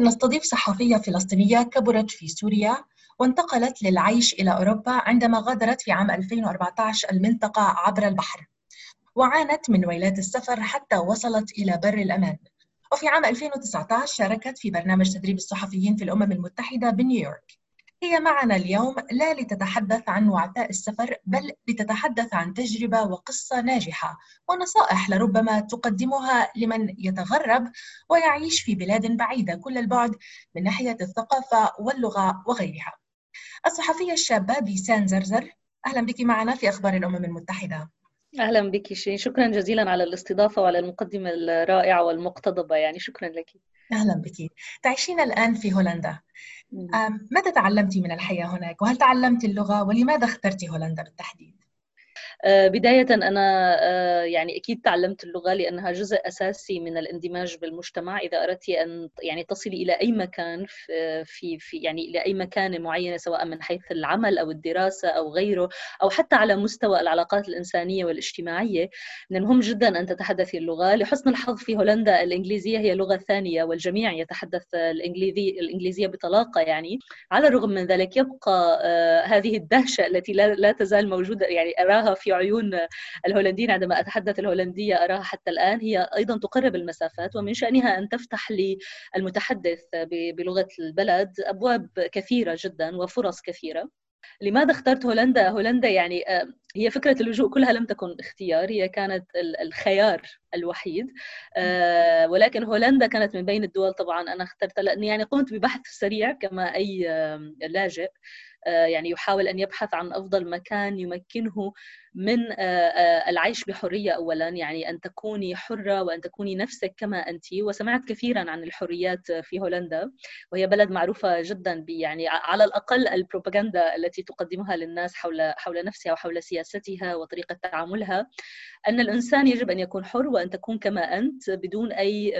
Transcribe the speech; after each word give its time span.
نستضيف 0.00 0.42
صحفية 0.42 0.96
فلسطينية 0.96 1.62
كبرت 1.62 2.10
في 2.10 2.28
سوريا 2.28 2.84
وانتقلت 3.18 3.82
للعيش 3.82 4.34
إلى 4.34 4.50
أوروبا 4.50 4.92
عندما 4.92 5.38
غادرت 5.38 5.82
في 5.82 5.92
عام 5.92 6.10
2014 6.10 7.08
المنطقة 7.12 7.62
عبر 7.62 8.08
البحر 8.08 8.46
وعانت 9.14 9.70
من 9.70 9.86
ويلات 9.86 10.18
السفر 10.18 10.60
حتى 10.60 10.96
وصلت 10.96 11.52
إلى 11.58 11.80
بر 11.82 11.94
الأمان. 11.94 12.36
وفي 12.92 13.08
عام 13.08 13.24
2019 13.24 14.14
شاركت 14.14 14.58
في 14.58 14.70
برنامج 14.70 15.12
تدريب 15.14 15.36
الصحفيين 15.36 15.96
في 15.96 16.04
الأمم 16.04 16.32
المتحدة 16.32 16.90
بنيويورك. 16.90 17.58
هي 18.06 18.20
معنا 18.20 18.56
اليوم 18.56 18.94
لا 19.10 19.34
لتتحدث 19.34 20.08
عن 20.08 20.28
وعثاء 20.28 20.70
السفر 20.70 21.16
بل 21.24 21.52
لتتحدث 21.68 22.34
عن 22.34 22.54
تجربة 22.54 23.02
وقصة 23.02 23.60
ناجحة 23.60 24.18
ونصائح 24.48 25.10
لربما 25.10 25.60
تقدمها 25.60 26.52
لمن 26.56 26.94
يتغرب 26.98 27.72
ويعيش 28.08 28.62
في 28.62 28.74
بلاد 28.74 29.16
بعيدة 29.16 29.54
كل 29.54 29.78
البعد 29.78 30.16
من 30.54 30.62
ناحية 30.62 30.96
الثقافة 31.00 31.72
واللغة 31.78 32.42
وغيرها. 32.46 32.92
الصحفية 33.66 34.12
الشابة 34.12 34.58
بيسان 34.58 35.06
زرزر 35.06 35.50
أهلا 35.86 36.00
بك 36.00 36.20
معنا 36.20 36.54
في 36.54 36.68
أخبار 36.68 36.94
الأمم 36.94 37.24
المتحدة. 37.24 37.90
أهلا 38.40 38.70
بك 38.70 38.92
شيرين 38.92 39.18
شكرا 39.18 39.48
جزيلا 39.48 39.90
على 39.90 40.04
الاستضافة 40.04 40.62
وعلى 40.62 40.78
المقدمة 40.78 41.30
الرائعة 41.30 42.04
والمقتضبة. 42.04 42.76
يعني 42.76 42.98
شكرا 42.98 43.28
لك. 43.28 43.50
أهلا 43.92 44.22
بك. 44.24 44.52
تعيشين 44.82 45.20
الآن 45.20 45.54
في 45.54 45.72
هولندا. 45.72 46.18
ماذا 47.30 47.50
تعلمت 47.54 47.96
من 47.96 48.12
الحياة 48.12 48.46
هناك؟ 48.46 48.82
وهل 48.82 48.96
تعلمت 48.96 49.44
اللغة؟ 49.44 49.82
ولماذا 49.82 50.24
اخترت 50.24 50.64
هولندا 50.64 51.02
بالتحديد؟ 51.02 51.55
بداية 52.46 53.06
أنا 53.14 53.76
آه، 53.82 54.22
يعني 54.22 54.56
أكيد 54.56 54.80
تعلمت 54.84 55.24
اللغة 55.24 55.54
لأنها 55.54 55.92
جزء 55.92 56.16
أساسي 56.28 56.80
من 56.80 56.98
الاندماج 56.98 57.56
بالمجتمع. 57.56 58.18
إذا 58.18 58.44
أردت 58.44 58.68
أن 58.68 59.08
يعني 59.22 59.44
تصلي 59.44 59.82
إلى 59.82 59.92
أي 59.92 60.12
مكان 60.12 60.66
في 61.24 61.58
في 61.58 61.76
يعني 61.76 62.10
إلى 62.10 62.18
أي 62.26 62.34
مكان 62.34 62.82
معينة 62.82 63.16
سواء 63.16 63.44
من 63.44 63.62
حيث 63.62 63.80
العمل 63.90 64.38
أو 64.38 64.50
الدراسة 64.50 65.08
أو 65.08 65.32
غيره 65.32 65.68
أو 66.02 66.10
حتى 66.10 66.36
على 66.36 66.56
مستوى 66.56 67.00
العلاقات 67.00 67.48
الإنسانية 67.48 68.04
والاجتماعية 68.04 68.90
من 69.30 69.36
المهم 69.36 69.60
جدا 69.60 70.00
أن 70.00 70.06
تتحدثي 70.06 70.58
اللغة. 70.58 70.94
لحسن 70.94 71.30
الحظ 71.30 71.56
في 71.58 71.76
هولندا 71.76 72.22
الإنجليزية 72.22 72.78
هي 72.78 72.94
لغة 72.94 73.16
ثانية 73.16 73.64
والجميع 73.64 74.12
يتحدث 74.12 74.74
الإنجليزي 74.74 75.50
الإنجليزية 75.60 76.06
بطلاقة 76.06 76.60
يعني. 76.60 76.98
على 77.32 77.48
الرغم 77.48 77.70
من 77.70 77.86
ذلك 77.86 78.16
يبقى 78.16 78.80
آه، 78.84 79.22
هذه 79.22 79.56
الدهشة 79.56 80.06
التي 80.06 80.32
لا 80.32 80.72
تزال 80.72 81.08
موجودة 81.08 81.46
يعني 81.46 81.72
أراها 81.80 82.14
في 82.14 82.35
عيون 82.36 82.78
الهولنديين 83.26 83.70
عندما 83.70 84.00
أتحدث 84.00 84.38
الهولندية 84.38 84.94
أراها 85.04 85.22
حتى 85.22 85.50
الآن 85.50 85.80
هي 85.80 86.08
أيضا 86.16 86.38
تقرب 86.38 86.74
المسافات 86.74 87.36
ومن 87.36 87.54
شأنها 87.54 87.98
أن 87.98 88.08
تفتح 88.08 88.48
للمتحدث 89.16 89.80
بلغة 90.12 90.68
البلد 90.78 91.32
أبواب 91.40 91.88
كثيرة 92.12 92.56
جدا 92.60 92.96
وفرص 92.96 93.40
كثيرة 93.40 93.88
لماذا 94.40 94.72
اخترت 94.72 95.06
هولندا؟ 95.06 95.48
هولندا 95.48 95.88
يعني 95.88 96.28
آه، 96.28 96.48
هي 96.76 96.90
فكرة 96.90 97.22
اللجوء 97.22 97.50
كلها 97.50 97.72
لم 97.72 97.84
تكن 97.86 98.16
اختيار 98.20 98.70
هي 98.70 98.88
كانت 98.88 99.24
الخيار 99.60 100.22
الوحيد 100.54 101.06
آه، 101.56 102.28
ولكن 102.28 102.64
هولندا 102.64 103.06
كانت 103.06 103.36
من 103.36 103.44
بين 103.44 103.64
الدول 103.64 103.92
طبعا 103.92 104.22
أنا 104.22 104.44
اخترتها 104.44 104.82
لأني 104.82 105.06
يعني 105.06 105.22
قمت 105.22 105.52
ببحث 105.52 105.80
سريع 105.84 106.32
كما 106.32 106.74
أي 106.74 106.98
لاجئ 107.68 108.08
يعني 108.66 109.10
يحاول 109.10 109.48
أن 109.48 109.58
يبحث 109.58 109.94
عن 109.94 110.12
أفضل 110.12 110.50
مكان 110.50 110.98
يمكنه 110.98 111.72
من 112.16 112.52
آه، 112.52 112.54
آه، 112.58 113.30
العيش 113.30 113.64
بحرية 113.64 114.10
اولا 114.10 114.48
يعني 114.48 114.90
أن 114.90 115.00
تكوني 115.00 115.56
حرة 115.56 116.02
وأن 116.02 116.20
تكوني 116.20 116.54
نفسك 116.54 116.94
كما 116.96 117.18
انت. 117.18 117.44
وسمعت 117.62 118.04
كثيرا 118.08 118.50
عن 118.50 118.62
الحريات 118.62 119.32
في 119.32 119.60
هولندا 119.60 120.10
وهي 120.52 120.66
بلد 120.66 120.90
معروفة 120.90 121.42
جدا 121.42 121.84
يعني 121.88 122.28
على 122.28 122.64
الأقل 122.64 123.08
البروباغندا 123.08 123.96
التي 123.96 124.22
تقدمها 124.22 124.76
للناس 124.76 125.14
حول 125.14 125.52
حول 125.56 125.84
نفسها 125.84 126.12
وحول 126.12 126.42
سياستها 126.42 127.14
وطريقة 127.14 127.58
تعاملها 127.62 128.26
أن 128.88 129.00
الإنسان 129.00 129.46
يجب 129.46 129.70
أن 129.70 129.78
يكون 129.78 130.04
حر 130.04 130.26
وأن 130.28 130.50
تكون 130.50 130.78
كما 130.78 131.18
أنت 131.18 131.50
بدون 131.50 131.92
أي 131.92 132.32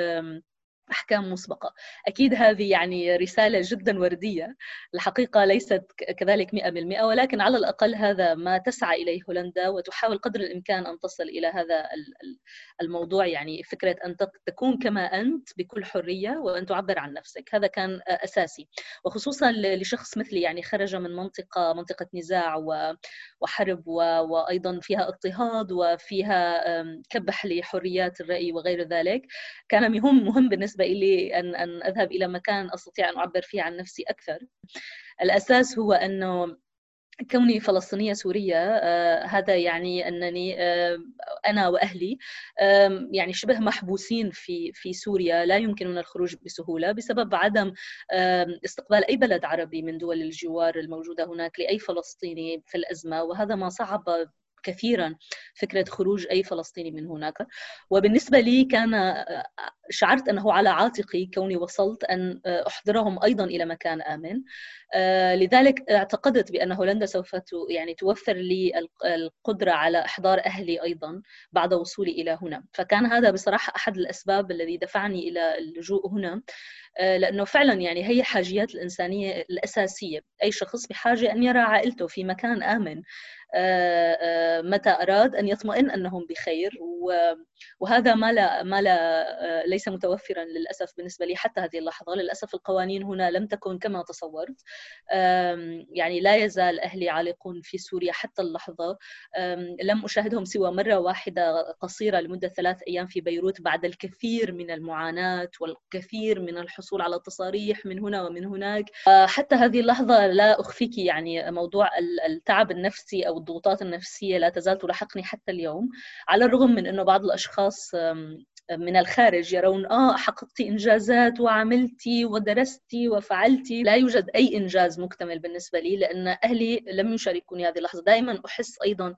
أحكام 0.90 1.32
مسبقة. 1.32 1.74
أكيد 2.06 2.34
هذه 2.34 2.70
يعني 2.70 3.16
رسالة 3.16 3.60
جدا 3.64 3.98
وردية. 4.00 4.56
الحقيقة 4.94 5.44
ليست 5.44 5.84
كذلك 6.18 6.54
100% 6.54 7.02
ولكن 7.04 7.40
على 7.40 7.56
الأقل 7.56 7.94
هذا 7.94 8.34
ما 8.34 8.58
تسعى 8.58 9.02
إليه 9.02 9.20
هولندا 9.28 9.68
وتحاول 9.68 10.18
قدر 10.18 10.40
الإمكان 10.40 10.86
أن 10.86 10.98
تصل 11.00 11.22
إلى 11.22 11.46
هذا 11.46 11.88
الموضوع. 12.82 13.26
يعني 13.26 13.62
فكرة 13.62 13.96
أن 14.04 14.16
تكون 14.46 14.78
كما 14.78 15.20
أنت 15.20 15.48
بكل 15.58 15.84
حرية 15.84 16.30
وأن 16.30 16.66
تعبر 16.66 16.98
عن 16.98 17.12
نفسك. 17.12 17.54
هذا 17.54 17.66
كان 17.66 18.00
أساسي. 18.08 18.68
وخصوصا 19.04 19.52
لشخص 19.52 20.18
مثلي 20.18 20.40
يعني 20.40 20.62
خرج 20.62 20.96
من 20.96 21.16
منطقة 21.16 21.72
منطقة 21.72 22.06
نزاع 22.14 22.56
وحرب 23.40 23.86
وأيضا 23.86 24.80
فيها 24.80 25.08
اضطهاد 25.08 25.72
وفيها 25.72 26.62
كبح 27.10 27.46
لحريات 27.46 28.20
الرأي 28.20 28.52
وغير 28.52 28.82
ذلك. 28.88 29.22
كان 29.68 29.92
مهم 29.92 30.24
مهم 30.24 30.48
بالنسبة 30.48 30.75
بالنسبة 30.76 30.84
لي 31.00 31.38
أن 31.38 31.54
أن 31.54 31.82
أذهب 31.82 32.12
إلى 32.12 32.28
مكان 32.28 32.70
أستطيع 32.74 33.10
أن 33.10 33.16
أعبر 33.16 33.40
فيه 33.42 33.62
عن 33.62 33.76
نفسي 33.76 34.02
أكثر. 34.02 34.38
الأساس 35.22 35.78
هو 35.78 35.92
أنه 35.92 36.56
كوني 37.30 37.60
فلسطينية 37.60 38.12
سورية 38.12 38.56
آه 38.56 39.24
هذا 39.26 39.56
يعني 39.56 40.08
أنني 40.08 40.62
آه 40.62 40.98
أنا 41.48 41.68
وأهلي 41.68 42.18
آه 42.60 43.08
يعني 43.12 43.32
شبه 43.32 43.58
محبوسين 43.58 44.30
في 44.30 44.72
في 44.74 44.92
سوريا. 44.92 45.44
لا 45.46 45.56
يمكننا 45.56 46.00
الخروج 46.00 46.34
بسهولة 46.44 46.92
بسبب 46.92 47.34
عدم 47.34 47.72
استقبال 48.64 49.04
أي 49.04 49.16
بلد 49.16 49.44
عربي 49.44 49.82
من 49.82 49.98
دول 49.98 50.22
الجوار 50.22 50.78
الموجودة 50.78 51.24
هناك 51.24 51.60
لأي 51.60 51.78
فلسطيني 51.78 52.62
في 52.66 52.78
الأزمة 52.78 53.22
وهذا 53.22 53.54
ما 53.54 53.68
صعب 53.68 54.04
كثيرا 54.66 55.14
فكرة 55.54 55.84
خروج 55.88 56.26
أي 56.30 56.42
فلسطيني 56.42 56.90
من 56.90 57.06
هناك. 57.06 57.46
وبالنسبة 57.90 58.40
لي 58.40 58.64
كان 58.64 59.24
شعرت 59.90 60.28
أنه 60.28 60.52
على 60.52 60.68
عاتقي 60.68 61.26
كوني 61.26 61.56
وصلت 61.56 62.04
أن 62.04 62.40
أحضرهم 62.44 63.22
أيضا 63.24 63.44
إلى 63.44 63.64
مكان 63.64 64.02
آمن. 64.02 64.42
لذلك 65.40 65.90
اعتقدت 65.90 66.52
بأن 66.52 66.72
هولندا 66.72 67.06
سوف 67.06 67.36
يعني 67.70 67.94
توفر 67.94 68.32
لي 68.32 68.72
القدرة 69.04 69.70
على 69.70 70.04
إحضار 70.04 70.38
أهلي 70.46 70.82
أيضا 70.82 71.22
بعد 71.52 71.74
وصولي 71.74 72.10
إلى 72.10 72.38
هنا. 72.42 72.64
فكان 72.72 73.06
هذا 73.06 73.30
بصراحة 73.30 73.72
أحد 73.76 73.96
الأسباب 73.96 74.50
الذي 74.50 74.76
دفعني 74.76 75.28
إلى 75.28 75.58
اللجوء 75.58 76.08
هنا. 76.08 76.42
لأنه 77.00 77.44
فعلا 77.44 77.74
يعني 77.74 78.04
هي 78.08 78.20
الحاجيات 78.20 78.74
الإنسانية 78.74 79.44
الأساسية. 79.50 80.20
أي 80.42 80.52
شخص 80.52 80.86
بحاجة 80.86 81.32
أن 81.32 81.42
يرى 81.42 81.58
عائلته 81.58 82.06
في 82.06 82.24
مكان 82.24 82.62
آمن. 82.62 83.02
آه، 83.54 84.18
آه، 84.22 84.60
متى 84.62 84.90
أراد 84.90 85.34
أن 85.36 85.48
يطمئن 85.48 85.90
أنهم 85.90 86.26
بخير 86.30 86.70
وهذا 87.80 88.14
ما 88.14 88.32
لا 88.32 88.62
ما 88.62 88.82
لا 88.82 88.96
آه، 89.62 89.66
ليس 89.66 89.88
متوفرا 89.88 90.44
للأسف 90.44 90.92
بالنسبة 90.96 91.26
لي 91.26 91.36
حتى 91.36 91.60
هذه 91.60 91.78
اللحظة. 91.78 92.14
للأسف 92.14 92.54
القوانين 92.54 93.02
هنا 93.02 93.30
لم 93.30 93.46
تكن 93.46 93.78
كما 93.78 94.02
تصورت. 94.02 94.62
يعني 95.90 96.20
لا 96.20 96.36
يزال 96.36 96.80
أهلي 96.80 97.08
عالقون 97.10 97.60
في 97.62 97.78
سوريا 97.78 98.12
حتى 98.12 98.42
اللحظة. 98.42 98.98
لم 99.82 100.04
أشاهدهم 100.04 100.44
سوى 100.44 100.70
مرة 100.70 100.98
واحدة 100.98 101.72
قصيرة 101.80 102.20
لمدة 102.20 102.48
ثلاث 102.48 102.82
أيام 102.88 103.06
في 103.06 103.20
بيروت 103.20 103.60
بعد 103.60 103.84
الكثير 103.84 104.52
من 104.52 104.70
المعاناة 104.70 105.50
والكثير 105.60 106.40
من 106.40 106.58
الحصول 106.58 107.02
على 107.02 107.20
تصاريح 107.24 107.86
من 107.86 107.98
هنا 107.98 108.22
ومن 108.22 108.44
هناك. 108.44 108.84
حتى 109.26 109.54
هذه 109.54 109.80
اللحظة 109.80 110.26
لا 110.26 110.60
أخفيك 110.60 110.98
يعني 110.98 111.50
موضوع 111.50 111.90
التعب 112.26 112.70
النفسي 112.70 113.28
أو 113.28 113.38
الضغوطات 113.38 113.82
النفسية 113.82 114.38
لا 114.38 114.48
تزال 114.48 114.78
تلاحقني 114.78 115.24
حتى 115.24 115.52
اليوم. 115.52 115.88
على 116.28 116.44
الرغم 116.44 116.70
من 116.74 116.86
أنه 116.86 117.02
بعض 117.02 117.24
الأشخاص 117.46 117.94
من 118.70 118.96
الخارج 118.96 119.54
يرون 119.54 119.86
آه 119.86 120.16
حققتي 120.16 120.68
إنجازات 120.68 121.40
وعملتي 121.40 122.24
ودرستي 122.24 123.08
وفعلتي. 123.08 123.82
لا 123.82 123.94
يوجد 123.94 124.30
أي 124.34 124.56
إنجاز 124.56 125.00
مكتمل 125.00 125.38
بالنسبة 125.38 125.80
لي 125.80 125.96
لأن 125.96 126.36
أهلي 126.44 126.84
لم 126.86 127.14
يشاركوني 127.14 127.68
هذه 127.68 127.78
اللحظة. 127.78 128.02
دائما 128.02 128.42
أحس 128.46 128.78
أيضا 128.84 129.14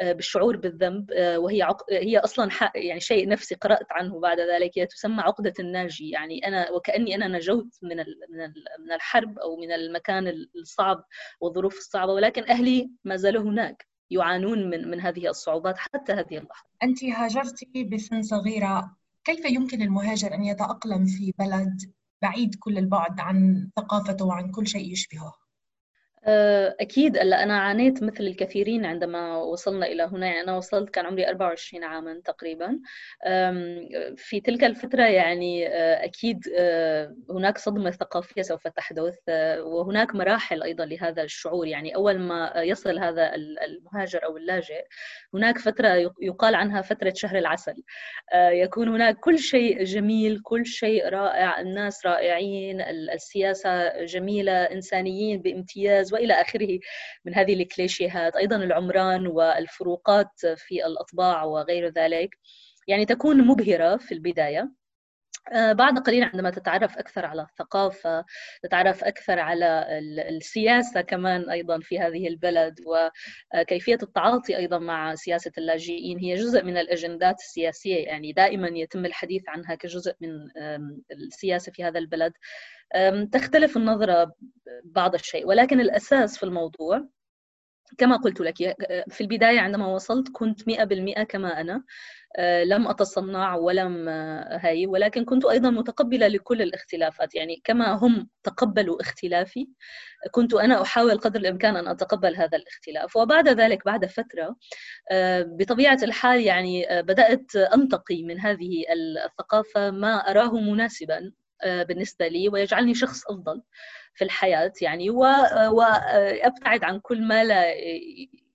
آه، 0.00 0.12
بالشعور 0.12 0.56
بالذنب 0.56 1.10
آه، 1.12 1.38
وهي 1.38 1.62
عق... 1.62 1.92
هي 1.92 2.18
أصلا 2.18 2.50
يعني 2.74 3.00
شيء 3.00 3.28
نفسي 3.28 3.54
قرأت 3.54 3.86
عنه 3.90 4.20
بعد 4.20 4.40
ذلك. 4.40 4.70
هي 4.78 4.86
تسمى 4.86 5.22
عقدة 5.22 5.54
الناجي. 5.60 6.10
يعني 6.10 6.46
أنا 6.46 6.70
وكأني 6.70 7.14
أنا 7.14 7.28
نجوت 7.28 7.78
من 7.82 7.96
من 7.96 8.52
من 8.78 8.92
الحرب 8.92 9.38
أو 9.38 9.56
من 9.56 9.72
المكان 9.72 10.34
الصعب 10.60 11.04
والظروف 11.40 11.78
الصعبة 11.78 12.12
ولكن 12.12 12.50
أهلي 12.50 12.90
ما 13.04 13.16
زالوا 13.16 13.42
هناك. 13.42 13.97
يعانون 14.10 14.70
من 14.70 14.88
من 14.90 15.00
هذه 15.00 15.28
الصعوبات 15.28 15.78
حتى 15.78 16.12
هذه 16.12 16.38
اللحظة. 16.38 16.68
انت 16.82 17.04
هاجرتي 17.04 17.84
بسن 17.92 18.22
صغيرة، 18.22 18.96
كيف 19.24 19.44
يمكن 19.44 19.82
المهاجر 19.82 20.34
أن 20.34 20.44
يتأقلم 20.44 21.06
في 21.06 21.34
بلد 21.38 21.92
بعيد 22.22 22.54
كل 22.54 22.78
البعد 22.78 23.20
عن 23.20 23.70
ثقافته 23.76 24.24
وعن 24.24 24.50
كل 24.50 24.66
شيء 24.66 24.92
يشبهه؟ 24.92 25.47
آه، 26.28 26.76
أكيد 26.80 27.16
ألا 27.16 27.42
أنا 27.42 27.58
عانيت 27.60 28.02
مثل 28.02 28.24
الكثيرين 28.24 28.84
عندما 28.86 29.36
وصلنا 29.36 29.86
إلى 29.86 30.02
هنا. 30.02 30.26
يعني 30.26 30.40
أنا 30.40 30.56
وصلت 30.56 30.90
كان 30.90 31.06
عمري 31.06 31.28
24 31.28 31.84
عاما 31.84 32.20
تقريبا. 32.24 32.78
في 34.16 34.40
تلك 34.40 34.64
الفترة 34.64 35.02
يعني 35.02 35.68
آه، 35.68 36.04
أكيد 36.04 36.44
آه، 36.58 37.16
هناك 37.30 37.58
صدمة 37.58 37.90
ثقافية 37.90 38.42
سوف 38.42 38.68
تحدث 38.68 39.18
وهناك 39.58 40.14
مراحل 40.14 40.62
أيضا 40.62 40.84
لهذا 40.84 41.22
الشعور. 41.22 41.66
يعني 41.66 41.96
أول 41.96 42.18
ما 42.18 42.52
يصل 42.56 42.98
هذا 42.98 43.34
المهاجر 43.34 44.24
أو 44.24 44.36
اللاجئ 44.36 44.84
هناك 45.34 45.58
فترة 45.58 45.88
يقال 46.22 46.54
عنها 46.54 46.82
فترة 46.82 47.12
شهر 47.16 47.38
العسل. 47.38 47.82
يكون 48.34 48.88
هناك 48.88 49.16
كل 49.20 49.38
شيء 49.38 49.84
جميل 49.84 50.40
كل 50.42 50.66
شيء 50.66 51.08
رائع 51.08 51.60
الناس 51.60 52.06
رائعين 52.06 52.80
السياسة 52.80 54.04
جميلة 54.04 54.52
إنسانيين 54.52 55.42
بامتياز 55.42 56.14
وإلى 56.18 56.34
آخره 56.34 56.78
من 57.24 57.34
هذه 57.34 57.54
الكليشيهات 57.54 58.36
أيضا 58.36 58.56
العمران 58.56 59.26
والفروقات 59.26 60.46
في 60.56 60.86
الأطباع 60.86 61.44
وغير 61.44 61.88
ذلك. 61.88 62.30
يعني 62.88 63.04
تكون 63.06 63.46
مبهرة 63.46 63.96
في 63.96 64.12
البداية. 64.14 64.77
بعد 65.52 65.98
قليل 65.98 66.24
عندما 66.24 66.50
تتعرف 66.50 66.98
أكثر 66.98 67.26
على 67.26 67.42
الثقافة 67.42 68.24
تتعرف 68.62 69.04
أكثر 69.04 69.38
على 69.38 69.86
السياسة 70.28 71.00
كمان 71.00 71.50
أيضا 71.50 71.78
في 71.80 71.98
هذه 71.98 72.28
البلد 72.28 72.80
وكيفية 73.54 73.98
التعاطي 74.02 74.56
أيضا 74.56 74.78
مع 74.78 75.14
سياسة 75.14 75.52
اللاجئين 75.58 76.18
هي 76.18 76.34
جزء 76.34 76.64
من 76.64 76.76
الأجندات 76.76 77.38
السياسية 77.38 77.96
يعني 78.06 78.32
دائما 78.32 78.68
يتم 78.68 79.04
الحديث 79.06 79.48
عنها 79.48 79.74
كجزء 79.74 80.14
من 80.20 80.30
السياسة 81.12 81.72
في 81.72 81.84
هذا 81.84 81.98
البلد. 81.98 82.32
تختلف 83.32 83.76
النظرة 83.76 84.32
بعض 84.84 85.14
الشيء 85.14 85.46
ولكن 85.46 85.80
الأساس 85.80 86.38
في 86.38 86.42
الموضوع 86.42 87.08
كما 87.98 88.16
قلت 88.16 88.40
لك 88.40 88.56
في 89.10 89.20
البداية 89.20 89.60
عندما 89.60 89.86
وصلت 89.86 90.28
كنت 90.32 90.68
مئة 90.68 90.84
بالمئة 90.84 91.22
كما 91.22 91.60
أنا. 91.60 91.84
آه، 92.38 92.64
لم 92.64 92.88
أتصنع 92.88 93.54
ولم 93.56 94.08
آه، 94.08 94.58
هاي 94.62 94.86
ولكن 94.86 95.24
كنت 95.24 95.44
أيضا 95.46 95.70
متقبلة 95.70 96.28
لكل 96.28 96.62
الاختلافات. 96.62 97.34
يعني 97.34 97.60
كما 97.64 97.92
هم 97.92 98.28
تقبلوا 98.44 99.00
اختلافي 99.02 99.68
كنت 100.30 100.54
أنا 100.54 100.82
أحاول 100.82 101.18
قدر 101.18 101.40
الإمكان 101.40 101.76
أن 101.76 101.88
أتقبل 101.88 102.36
هذا 102.36 102.58
الاختلاف. 102.58 103.16
وبعد 103.16 103.48
ذلك 103.48 103.84
بعد 103.84 104.06
فترة 104.06 104.56
آه، 105.12 105.42
بطبيعة 105.42 105.98
الحال 106.02 106.40
يعني 106.40 106.86
بدأت 106.90 107.56
أنتقي 107.56 108.22
من 108.24 108.40
هذه 108.40 108.84
الثقافة 109.26 109.90
ما 109.90 110.16
أراه 110.16 110.54
مناسبا. 110.60 111.32
بالنسبة 111.64 112.28
لي 112.28 112.48
ويجعلني 112.48 112.94
شخص 112.94 113.26
أفضل 113.26 113.62
في 114.14 114.24
الحياة 114.24 114.72
يعني 114.82 115.10
وأبتعد 115.10 116.84
عن 116.84 117.00
كل 117.00 117.22
ما 117.22 117.44
لا 117.44 117.64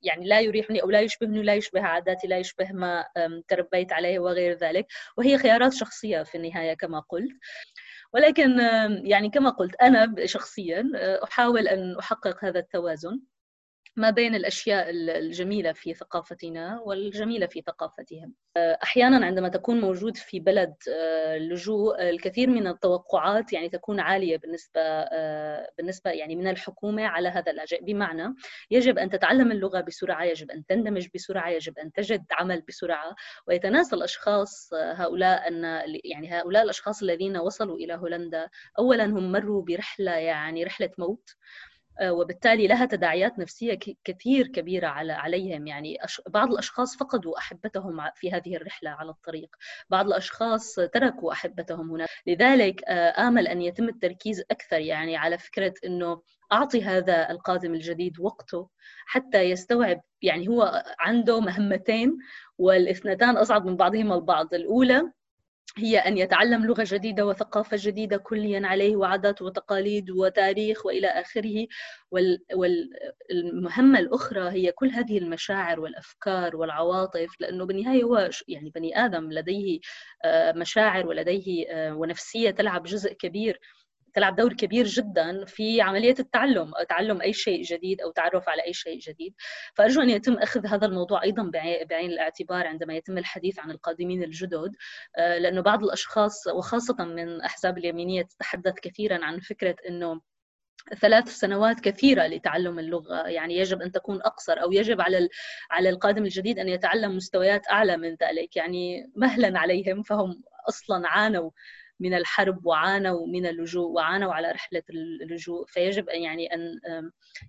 يعني 0.01 0.25
لا 0.27 0.39
يريحني 0.39 0.81
أو 0.81 0.89
لا 0.89 1.01
يشبهني 1.01 1.43
لا 1.43 1.55
يشبه 1.55 1.81
عاداتي 1.81 2.27
لا 2.27 2.37
يشبه 2.37 2.71
ما 2.71 3.05
تربيت 3.47 3.93
عليه 3.93 4.19
وغير 4.19 4.57
ذلك. 4.57 4.87
وهي 5.17 5.37
خيارات 5.37 5.73
شخصية 5.73 6.23
في 6.23 6.35
النهاية 6.35 6.73
كما 6.73 6.99
قلت. 6.99 7.31
ولكن 8.13 8.59
يعني 9.03 9.29
كما 9.29 9.49
قلت 9.49 9.75
أنا 9.75 10.15
شخصيا 10.25 10.91
أحاول 11.23 11.67
أن 11.67 11.97
أحقق 11.99 12.45
هذا 12.45 12.59
التوازن. 12.59 13.19
ما 13.95 14.09
بين 14.09 14.35
الأشياء 14.35 14.89
الجميلة 14.89 15.73
في 15.73 15.93
ثقافتنا 15.93 16.81
والجميلة 16.85 17.47
في 17.47 17.61
ثقافتهم. 17.61 18.33
أحيانا 18.57 19.25
عندما 19.25 19.49
تكون 19.49 19.81
موجود 19.81 20.17
في 20.17 20.39
بلد 20.39 20.75
آه، 20.89 21.37
لجوء 21.37 22.09
الكثير 22.09 22.49
من 22.49 22.67
التوقعات 22.67 23.53
يعني 23.53 23.69
تكون 23.69 23.99
عالية 23.99 24.37
بالنسبة 24.37 24.81
آه، 24.81 25.71
بالنسبة 25.77 26.11
يعني 26.11 26.35
من 26.35 26.47
الحكومة 26.47 27.05
على 27.05 27.29
هذا 27.29 27.51
اللاجئ 27.51 27.83
بمعنى 27.83 28.35
يجب 28.71 28.97
أن 28.97 29.09
تتعلم 29.09 29.51
اللغة 29.51 29.81
بسرعة، 29.81 30.23
يجب 30.23 30.51
أن 30.51 30.65
تندمج 30.65 31.07
بسرعة، 31.15 31.49
يجب 31.49 31.79
أن 31.79 31.91
تجد 31.91 32.25
عمل 32.31 32.61
بسرعة. 32.61 33.15
ويتناسى 33.47 33.95
الاشخاص 33.95 34.73
آه، 34.73 34.93
هؤلاء 34.93 35.47
أن 35.47 35.63
يعني 36.03 36.39
هؤلاء 36.39 36.63
الأشخاص 36.63 37.01
الذين 37.01 37.37
وصلوا 37.37 37.77
إلى 37.77 37.93
هولندا 37.93 38.49
اولا 38.79 39.05
هم 39.05 39.31
مروا 39.31 39.61
برحلة 39.61 40.11
يعني 40.11 40.63
رحلة 40.63 40.89
موت. 40.97 41.29
آه، 41.29 41.72
وبالتالي 42.01 42.67
لها 42.67 42.85
تداعيات 42.85 43.39
نفسية 43.39 43.79
كثير 44.03 44.47
كبيرة 44.47 44.87
على 44.87 45.13
عليهم. 45.13 45.67
يعني 45.67 45.97
بعض 46.27 46.51
الأشخاص 46.51 46.97
فقدوا 46.97 47.37
أحبتهم 47.37 48.01
في 48.15 48.31
هذه 48.31 48.55
الرحلة 48.55 48.89
على 48.89 49.09
الطريق. 49.09 49.55
بعض 49.89 50.07
الأشخاص 50.07 50.75
تركوا 50.75 51.33
أحبتهم 51.33 51.91
هناك 51.91 52.09
لذلك 52.27 52.83
آه، 52.87 53.27
آمل 53.27 53.47
أن 53.47 53.61
يتم 53.61 53.89
التركيز 53.89 54.43
أكثر 54.51 54.79
يعني 54.79 55.17
على 55.17 55.37
فكرة 55.37 55.73
أنه 55.85 56.21
أعطي 56.51 56.83
هذا 56.83 57.29
القادم 57.31 57.73
الجديد 57.73 58.19
وقته 58.19 58.69
حتى 59.05 59.41
يستوعب. 59.41 60.01
يعني 60.21 60.47
هو 60.47 60.83
عنده 60.99 61.39
مهمتين 61.39 62.17
والإثنتان 62.57 63.37
أصعب 63.37 63.65
من 63.65 63.75
بعضهما 63.75 64.15
البعض. 64.15 64.53
الأولى 64.53 65.11
هي 65.77 65.97
أن 65.97 66.17
يتعلم 66.17 66.65
لغة 66.65 66.83
جديدة 66.87 67.25
وثقافة 67.25 67.77
جديدة 67.79 68.17
كليا 68.17 68.67
عليه 68.67 68.95
وعادات 68.95 69.41
وتقاليد 69.41 70.11
وتاريخ 70.11 70.85
وإلى 70.85 71.07
آخره. 71.07 71.67
والمهمة 72.55 73.99
الأخرى 73.99 74.49
هي 74.49 74.71
كل 74.71 74.89
هذه 74.89 75.17
المشاعر 75.17 75.79
والأفكار 75.79 76.55
والعواطف 76.55 77.35
لأنه 77.39 77.65
بالنهاية 77.65 78.03
هو 78.03 78.29
يعني 78.47 78.69
بني 78.69 79.05
آدم 79.05 79.31
لديه 79.31 79.79
آه، 80.25 80.51
مشاعر 80.51 81.07
ولديه 81.07 81.65
آه، 81.69 81.93
ونفسية 81.95 82.51
تلعب 82.51 82.83
جزء 82.83 83.13
كبير 83.13 83.59
تلعب 84.13 84.35
دور 84.35 84.53
كبير 84.53 84.85
جدا 84.85 85.45
في 85.45 85.81
عملية 85.81 86.15
التعلم 86.19 86.71
تعلم 86.89 87.21
أي 87.21 87.33
شيء 87.33 87.63
جديد 87.63 88.01
أو 88.01 88.11
تعرف 88.11 88.49
على 88.49 88.65
أي 88.65 88.73
شيء 88.73 88.99
جديد. 88.99 89.33
فأرجو 89.75 90.01
أن 90.01 90.09
يتم 90.09 90.33
أخذ 90.33 90.67
هذا 90.67 90.85
الموضوع 90.85 91.23
أيضا 91.23 91.51
بعين 91.89 92.11
الاعتبار 92.11 92.67
عندما 92.67 92.93
يتم 92.93 93.17
الحديث 93.17 93.59
عن 93.59 93.71
القادمين 93.71 94.23
الجدد. 94.23 94.75
آه، 95.17 95.37
لأنه 95.37 95.61
بعض 95.61 95.83
الأشخاص 95.83 96.47
وخاصة 96.47 97.05
من 97.05 97.41
أحزاب 97.41 97.77
اليمينية 97.77 98.21
تتحدث 98.21 98.73
كثيرا 98.81 99.25
عن 99.25 99.39
فكرة 99.39 99.75
إنه 99.89 100.21
ثلاث 101.01 101.29
سنوات 101.29 101.79
كثيرة 101.79 102.27
لتعلم 102.27 102.79
اللغة. 102.79 103.27
يعني 103.27 103.57
يجب 103.57 103.81
أن 103.81 103.91
تكون 103.91 104.21
أقصر 104.21 104.61
أو 104.61 104.71
يجب 104.71 105.01
على 105.01 105.29
على 105.71 105.89
القادم 105.89 106.23
الجديد 106.23 106.59
أن 106.59 106.69
يتعلم 106.69 107.15
مستويات 107.15 107.67
أعلى 107.71 107.97
من 107.97 108.09
ذلك. 108.09 108.55
يعني 108.55 109.11
مهلا 109.15 109.59
عليهم 109.59 110.03
فهم 110.03 110.43
أصلا 110.69 111.07
عانوا 111.07 111.51
من 111.99 112.13
الحرب 112.13 112.65
وعانوا 112.65 113.27
من 113.27 113.45
اللجوء 113.45 113.91
وعانوا 113.91 114.33
على 114.33 114.51
رحلة 114.51 114.83
اللجوء 114.89 115.65
فيجب 115.67 116.09
أن 116.09 116.21
يعني 116.21 116.53
أن 116.53 116.79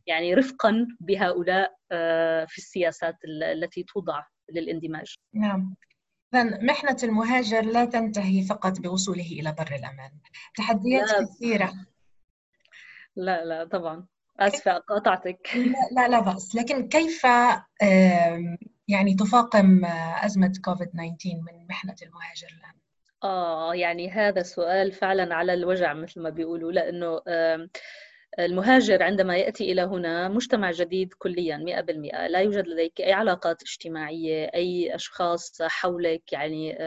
يعني 0.07 0.35
رفقا 0.35 0.87
بهؤلاء 1.01 1.77
آه، 1.93 2.45
في 2.45 2.59
السياسات 2.59 3.17
التي 3.25 3.83
توضع 3.83 4.25
للاندماج. 4.53 5.15
نعم. 5.35 5.75
إذن 6.35 6.67
محنة 6.67 6.97
المهاجر 7.03 7.63
لا 7.65 7.85
تنتهي 7.85 8.43
فقط 8.43 8.81
بوصوله 8.81 9.27
إلى 9.27 9.53
بر 9.59 9.75
الأمان، 9.75 10.11
تحديات 10.57 11.09
لا. 11.09 11.27
كثيرة. 11.27 11.73
لا 13.17 13.45
لا 13.45 13.65
طبعا 13.65 14.07
آسفة 14.41 14.79
قاطعتك 14.79 15.51
لا 15.97 16.09
لا 16.09 16.21
بأس 16.21 16.55
لكن 16.55 16.89
كيف 16.89 17.25
يعني 18.89 19.15
تفاقم 19.15 19.85
أزمة 20.25 20.53
كوفيد 20.65 20.89
19 20.89 21.09
من 21.25 21.67
محنة 21.67 21.97
المهاجر 22.03 22.49
الآن؟ 22.59 22.84
آه 23.25 23.75
يعني 23.75 24.11
هذا 24.11 24.43
سؤال 24.43 24.93
فعلا 24.93 25.35
على 25.35 25.55
الوجع 25.55 25.93
مثل 25.95 26.21
ما 26.21 26.31
بيقولوا 26.31 26.73
لأنه 26.73 27.23
المهاجر 28.39 29.03
عندما 29.03 29.37
يأتي 29.37 29.73
إلى 29.73 29.83
هنا 29.83 30.29
مجتمع 30.29 30.71
جديد 30.71 31.13
كليا 31.19 31.57
100% 31.57 32.27
لا 32.27 32.41
يوجد 32.41 32.67
لديك 32.69 33.01
أي 33.01 33.13
علاقات 33.13 33.63
اجتماعية 33.63 34.51
أي 34.55 34.95
أشخاص 34.95 35.63
حولك 35.63 36.33
يعني 36.33 36.79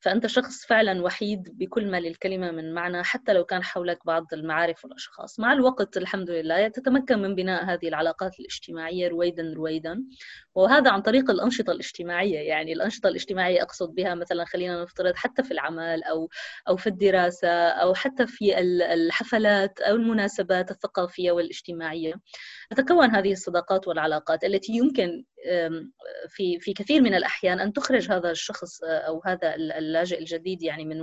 فأنت 0.00 0.26
شخص 0.26 0.66
فعلا 0.66 1.02
وحيد 1.02 1.58
بكل 1.58 1.90
ما 1.90 2.00
للكلمة 2.00 2.50
من 2.50 2.74
معنى 2.74 3.04
حتى 3.04 3.32
لو 3.32 3.44
كان 3.44 3.62
حولك 3.64 4.06
بعض 4.06 4.26
المعارف 4.32 4.84
والأشخاص. 4.84 5.40
مع 5.40 5.52
الوقت 5.52 5.96
الحمد 5.96 6.30
لله 6.30 6.68
تتمكن 6.68 7.18
من 7.18 7.34
بناء 7.34 7.64
هذه 7.64 7.88
العلاقات 7.88 8.40
الاجتماعية 8.40 9.08
رويدا 9.08 9.52
رويدا. 9.56 10.04
وهذا 10.54 10.90
عن 10.90 11.02
طريق 11.02 11.30
الأنشطة 11.30 11.70
الاجتماعية. 11.70 12.38
يعني 12.38 12.72
الأنشطة 12.72 13.08
الاجتماعية 13.08 13.62
أقصد 13.62 13.94
بها 13.94 14.14
مثلا 14.14 14.44
خلينا 14.44 14.82
نفترض 14.82 15.14
حتى 15.16 15.42
في 15.42 15.50
العمل 15.50 16.02
أو 16.02 16.28
أو 16.68 16.76
في 16.76 16.86
الدراسة 16.86 17.48
أو 17.68 17.94
حتى 17.94 18.26
في 18.26 18.58
الحفلات 18.94 19.80
أو 19.80 19.96
المناسبات 19.96 20.70
الثقافية 20.84 21.32
والاجتماعية. 21.32 22.14
تتكون 22.70 23.10
هذه 23.10 23.32
الصداقات 23.32 23.88
والعلاقات 23.88 24.44
التي 24.44 24.72
يمكن 24.72 25.24
في 26.28 26.60
في 26.60 26.72
كثير 26.72 27.02
من 27.02 27.14
الأحيان 27.14 27.60
أن 27.60 27.72
تخرج 27.72 28.12
هذا 28.12 28.30
الشخص 28.30 28.82
أو 28.84 29.22
هذا 29.26 29.54
اللاجئ 29.54 30.18
الجديد 30.18 30.62
يعني 30.62 30.84
من 30.84 31.02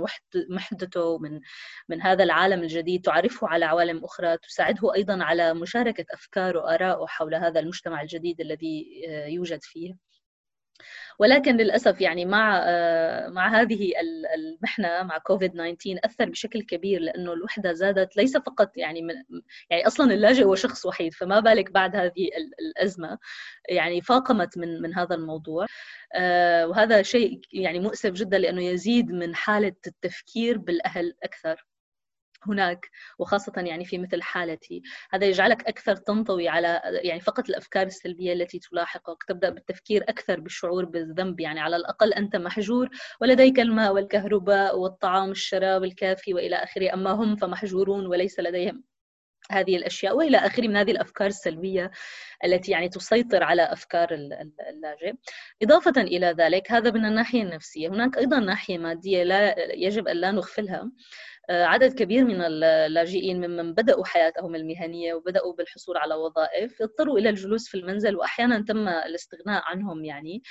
وحدته 0.50 1.18
من 1.18 1.40
من 1.88 2.02
هذا 2.02 2.24
العالم 2.24 2.62
الجديد 2.62 3.04
تعرفه 3.04 3.48
على 3.48 3.64
عوالم 3.64 4.04
أخرى 4.04 4.36
تساعده 4.36 4.94
أيضا 4.94 5.24
على 5.24 5.54
مشاركة 5.54 6.04
أفكاره 6.12 6.58
وآرائه 6.58 7.06
حول 7.06 7.34
هذا 7.34 7.60
المجتمع 7.60 8.02
الجديد 8.02 8.40
الذي 8.40 9.02
يوجد 9.28 9.58
فيه. 9.62 10.09
ولكن 11.18 11.56
للأسف 11.56 12.00
يعني 12.00 12.24
مع 12.24 12.62
آه، 12.66 13.28
مع 13.28 13.60
هذه 13.60 13.92
المحنة 14.34 15.02
مع 15.02 15.18
كوفيد 15.18 15.52
19 15.52 16.00
أثر 16.04 16.30
بشكل 16.30 16.62
كبير 16.62 17.00
لأنه 17.00 17.32
الوحدة 17.32 17.72
زادت 17.72 18.16
ليس 18.16 18.36
فقط 18.36 18.76
يعني 18.76 19.02
من 19.02 19.14
يعني 19.70 19.86
أصلا 19.86 20.14
اللاجئ 20.14 20.44
هو 20.44 20.54
شخص 20.54 20.86
وحيد 20.86 21.14
فما 21.14 21.40
بالك 21.40 21.70
بعد 21.70 21.96
هذه 21.96 22.28
الأزمة؟ 22.60 23.18
يعني 23.68 24.00
فاقمت 24.00 24.58
من 24.58 24.82
من 24.82 24.94
هذا 24.94 25.14
الموضوع. 25.14 25.66
آه، 26.14 26.66
وهذا 26.66 27.02
شيء 27.02 27.40
يعني 27.52 27.80
مؤسف 27.80 28.10
جدا 28.10 28.38
لأنه 28.38 28.62
يزيد 28.62 29.10
من 29.10 29.34
حالة 29.34 29.74
التفكير 29.86 30.58
بالأهل 30.58 31.14
أكثر. 31.22 31.69
هناك 32.46 32.90
وخاصة 33.18 33.52
يعني 33.56 33.84
في 33.84 33.98
مثل 33.98 34.22
حالتي. 34.22 34.82
هذا 35.10 35.26
يجعلك 35.26 35.68
أكثر 35.68 35.96
تنطوي 35.96 36.48
على 36.48 36.80
يعني 36.84 37.20
فقط 37.20 37.48
الأفكار 37.48 37.86
السلبية 37.86 38.32
التي 38.32 38.58
تلاحقك 38.58 39.24
تبدأ 39.28 39.50
بالتفكير 39.50 40.02
أكثر 40.08 40.40
بالشعور 40.40 40.84
بالذنب 40.84 41.40
يعني 41.40 41.60
على 41.60 41.76
الأقل 41.76 42.12
أنت 42.12 42.36
محجور 42.36 42.88
ولديك 43.20 43.60
الماء 43.60 43.92
والكهرباء 43.94 44.78
والطعام 44.78 45.30
الشراب 45.30 45.84
الكافي 45.84 46.34
وإلى 46.34 46.56
آخره. 46.56 46.94
أما 46.94 47.10
هم 47.10 47.36
فمحجورون 47.36 48.06
وليس 48.06 48.40
لديهم 48.40 48.84
هذه 49.50 49.76
الأشياء 49.76 50.16
وإلى 50.16 50.36
آخره 50.36 50.68
من 50.68 50.76
هذه 50.76 50.90
الأفكار 50.90 51.26
السلبية 51.26 51.90
التي 52.44 52.72
يعني 52.72 52.88
تسيطر 52.88 53.42
على 53.42 53.62
أفكار 53.62 54.08
اللاجئ. 54.70 55.14
إضافة 55.62 56.00
إلى 56.00 56.26
ذلك 56.38 56.72
هذا 56.72 56.90
من 56.90 57.04
الناحية 57.04 57.42
النفسية، 57.42 57.88
هناك 57.88 58.18
أيضا 58.18 58.38
ناحية 58.38 58.78
مادية 58.78 59.22
لا 59.22 59.72
يجب 59.74 60.08
أن 60.08 60.16
لا 60.16 60.30
نغفلها. 60.30 60.90
عدد 61.50 61.94
كبير 61.94 62.24
من 62.24 62.40
اللاجئين 62.64 63.46
ممن 63.46 63.74
بدأوا 63.74 64.04
حياتهم 64.04 64.54
المهنية 64.54 65.14
وبدأوا 65.14 65.54
بالحصول 65.54 65.96
على 65.96 66.14
وظائف 66.14 66.82
اضطروا 66.82 67.18
إلى 67.18 67.28
الجلوس 67.30 67.68
في 67.68 67.76
المنزل 67.76 68.16
وأحيانا 68.16 68.64
تم 68.68 68.88
الاستغناء 68.88 69.62
عنهم 69.66 70.04
يعني. 70.04 70.42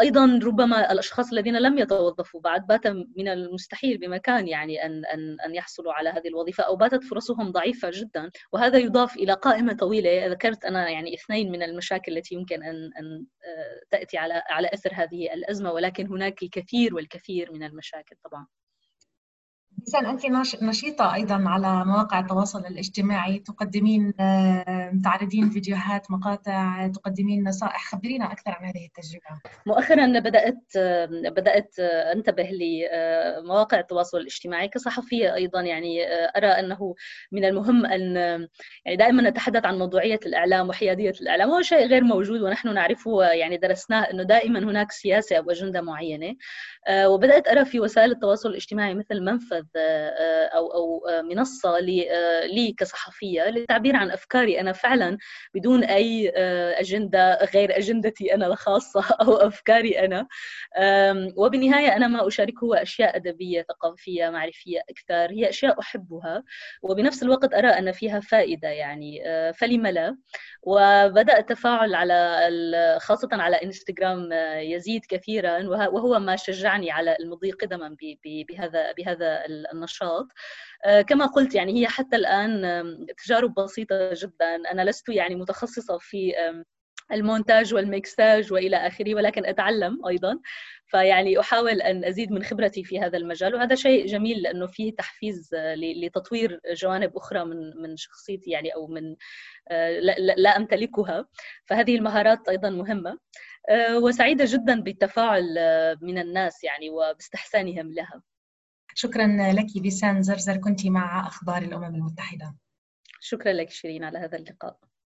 أيضا 0.00 0.40
ربما 0.44 0.92
الأشخاص 0.92 1.32
الذين 1.32 1.58
لم 1.58 1.78
يتوظفوا 1.78 2.40
بعد 2.40 2.66
بات 2.66 2.86
من 2.86 3.28
المستحيل 3.28 3.98
بمكان 3.98 4.48
يعني 4.48 4.86
ان 4.86 5.04
ان 5.04 5.40
أن 5.40 5.54
يحصلوا 5.54 5.92
على 5.92 6.08
هذه 6.10 6.28
الوظيفة 6.28 6.64
أو 6.64 6.76
باتت 6.76 7.04
فرصهم 7.04 7.52
ضعيفة 7.52 7.90
جدا 7.94 8.30
وهذا 8.52 8.78
يضاف 8.78 9.16
إلى 9.16 9.32
قائمة 9.32 9.72
طويلة. 9.72 10.26
ذكرت 10.26 10.64
أنا 10.64 10.88
يعني 10.90 11.14
اثنين 11.14 11.52
من 11.52 11.62
المشاكل 11.62 12.16
التي 12.16 12.34
يمكن 12.34 12.62
ان 12.62 12.90
أن 12.98 13.26
آه، 13.44 13.80
تأتي 13.90 14.18
على 14.18 14.42
على 14.50 14.70
أثر 14.74 14.90
هذه 14.94 15.34
الأزمة 15.34 15.72
ولكن 15.72 16.06
هناك 16.06 16.42
الكثير 16.42 16.94
والكثير 16.94 17.52
من 17.52 17.62
المشاكل 17.62 18.16
طبعا. 18.24 18.46
إذا 19.88 20.10
أنت 20.10 20.26
نشيطة 20.62 21.14
أيضا 21.14 21.44
على 21.46 21.84
مواقع 21.84 22.18
التواصل 22.18 22.66
الاجتماعي 22.66 23.38
تقدمين 23.38 24.12
آه، 24.20 24.92
تعرضين 25.04 25.50
فيديوهات 25.50 26.10
مقاطع 26.10 26.86
تقدمين 26.88 27.48
نصائح. 27.48 27.84
خبرينا 27.90 28.32
أكثر 28.32 28.50
عن 28.50 28.64
هذه 28.64 28.86
التجربة. 28.86 29.40
مؤخرا 29.66 30.06
بدأت 30.18 30.62
بدأت 31.10 31.74
أنتبه 32.14 32.50
لمواقع 32.52 33.80
التواصل 33.80 34.18
الاجتماعي 34.18 34.68
كصحفية 34.68 35.34
أيضا. 35.34 35.60
يعني 35.60 36.04
أرى 36.36 36.46
أنه 36.46 36.94
من 37.32 37.44
المهم 37.44 37.86
أن 37.86 38.16
يعني 38.84 38.96
دائما 38.96 39.30
نتحدث 39.30 39.64
عن 39.64 39.78
موضوعية 39.78 40.20
الإعلام 40.26 40.68
وحيادية 40.68 41.14
الإعلام. 41.20 41.50
وهو 41.50 41.62
شيء 41.62 41.86
غير 41.86 42.04
موجود 42.04 42.40
ونحن 42.40 42.74
نعرفه 42.74 43.22
يعني 43.22 43.56
درسناه 43.56 44.00
أنه 44.00 44.22
دائما 44.22 44.58
هناك 44.58 44.92
سياسة 44.92 45.36
أو 45.36 45.50
أجندة 45.50 45.80
معينة. 45.80 46.36
آه، 46.86 47.08
وبدأت 47.08 47.48
أرى 47.48 47.64
في 47.64 47.80
وسائل 47.80 48.10
التواصل 48.10 48.48
الاجتماعي 48.48 48.94
مثل 48.94 49.20
منفذ 49.20 49.64
آه، 49.76 49.77
أو 50.54 50.66
أو 50.72 51.02
منصة 51.22 51.76
آه، 51.76 52.46
لي 52.46 52.72
كصحفية 52.78 53.42
للتعبير 53.50 53.96
عن 53.96 54.10
أفكاري 54.10 54.60
أنا 54.60 54.72
فعلا 54.72 55.18
بدون 55.54 55.84
أي 55.84 56.32
آه، 56.36 56.80
أجندة 56.80 57.44
غير 57.54 57.78
أجندتي 57.78 58.34
أنا 58.34 58.46
الخاصة 58.46 59.04
أو 59.22 59.36
أفكاري 59.36 59.98
أنا. 59.98 60.28
وبالنهاية 61.36 61.96
أنا 61.96 62.08
ما 62.08 62.28
أشاركه 62.28 62.82
أشياء 62.82 63.16
أدبية 63.16 63.62
ثقافية 63.62 64.30
معرفية 64.30 64.80
أكثر 64.90 65.30
هي 65.30 65.48
أشياء 65.48 65.80
أحبها 65.80 66.44
وبنفس 66.82 67.22
الوقت 67.22 67.54
أرى 67.54 67.68
أن 67.68 67.92
فيها 67.92 68.20
فائدة 68.20 68.68
يعني. 68.68 69.22
فلم 69.52 69.86
لا؟ 69.86 70.16
وبدأ 70.62 71.38
التفاعل 71.38 71.94
على 71.94 72.98
خاصة 73.00 73.28
على 73.32 73.56
إنستغرام 73.56 74.32
يزيد 74.58 75.04
كثيرا 75.08 75.68
وهو 75.68 76.18
ما 76.18 76.36
شجعني 76.36 76.90
على 76.90 77.16
المضي 77.20 77.50
قدما 77.50 77.96
بهذا 78.48 78.92
بهذا 78.92 79.44
النشاط. 79.72 80.26
آه، 80.84 81.02
كما 81.02 81.26
قلت 81.26 81.54
يعني 81.54 81.80
هي 81.80 81.88
حتى 81.88 82.16
الآن 82.16 82.62
تجارب 83.24 83.54
بسيطة 83.54 84.10
جدا. 84.14 84.56
أنا 84.72 84.84
لست 84.84 85.08
يعني 85.08 85.34
متخصصة 85.34 85.98
في 85.98 86.32
المونتاج 87.12 87.74
والميكساج 87.74 88.52
وإلى 88.52 88.76
آخره 88.76 89.14
ولكن 89.14 89.46
أتعلم 89.46 90.06
أيضا. 90.06 90.38
فيعني 90.86 91.40
أحاول 91.40 91.82
أن 91.82 92.04
أزيد 92.04 92.32
من 92.32 92.42
خبرتي 92.42 92.84
في 92.84 93.00
هذا 93.00 93.18
المجال. 93.18 93.54
وهذا 93.54 93.74
شيء 93.74 94.06
جميل 94.06 94.42
لأنه 94.42 94.66
فيه 94.66 94.94
تحفيز 94.94 95.50
لتطوير 95.76 96.60
جوانب 96.72 97.16
أخرى 97.16 97.44
من 97.44 97.82
من 97.82 97.96
شخصيتي 97.96 98.50
يعني 98.50 98.74
أو 98.74 98.86
من 98.86 99.16
آه، 99.68 100.00
لا, 100.36 100.56
أمتلكها. 100.56 101.26
فهذه 101.66 101.96
المهارات 101.96 102.48
أيضا 102.48 102.70
مهمة. 102.70 103.18
آه، 103.68 103.98
وسعيدة 103.98 104.44
جدا 104.48 104.80
بالتفاعل 104.80 105.44
من 106.02 106.18
الناس 106.18 106.64
يعني 106.64 106.90
وباستحسانهم 106.90 107.92
لها. 107.92 108.22
شكرا 109.00 109.52
لك 109.52 109.78
بيسان 109.82 110.22
زرزر 110.22 110.56
كنت 110.56 110.86
مع 110.86 111.26
أخبار 111.26 111.62
الأمم 111.62 111.94
المتحدة. 111.94 112.56
شكرا 113.20 113.52
لك 113.52 113.70
شيرين 113.70 114.04
على 114.04 114.18
هذا 114.18 114.38
اللقاء. 114.38 114.78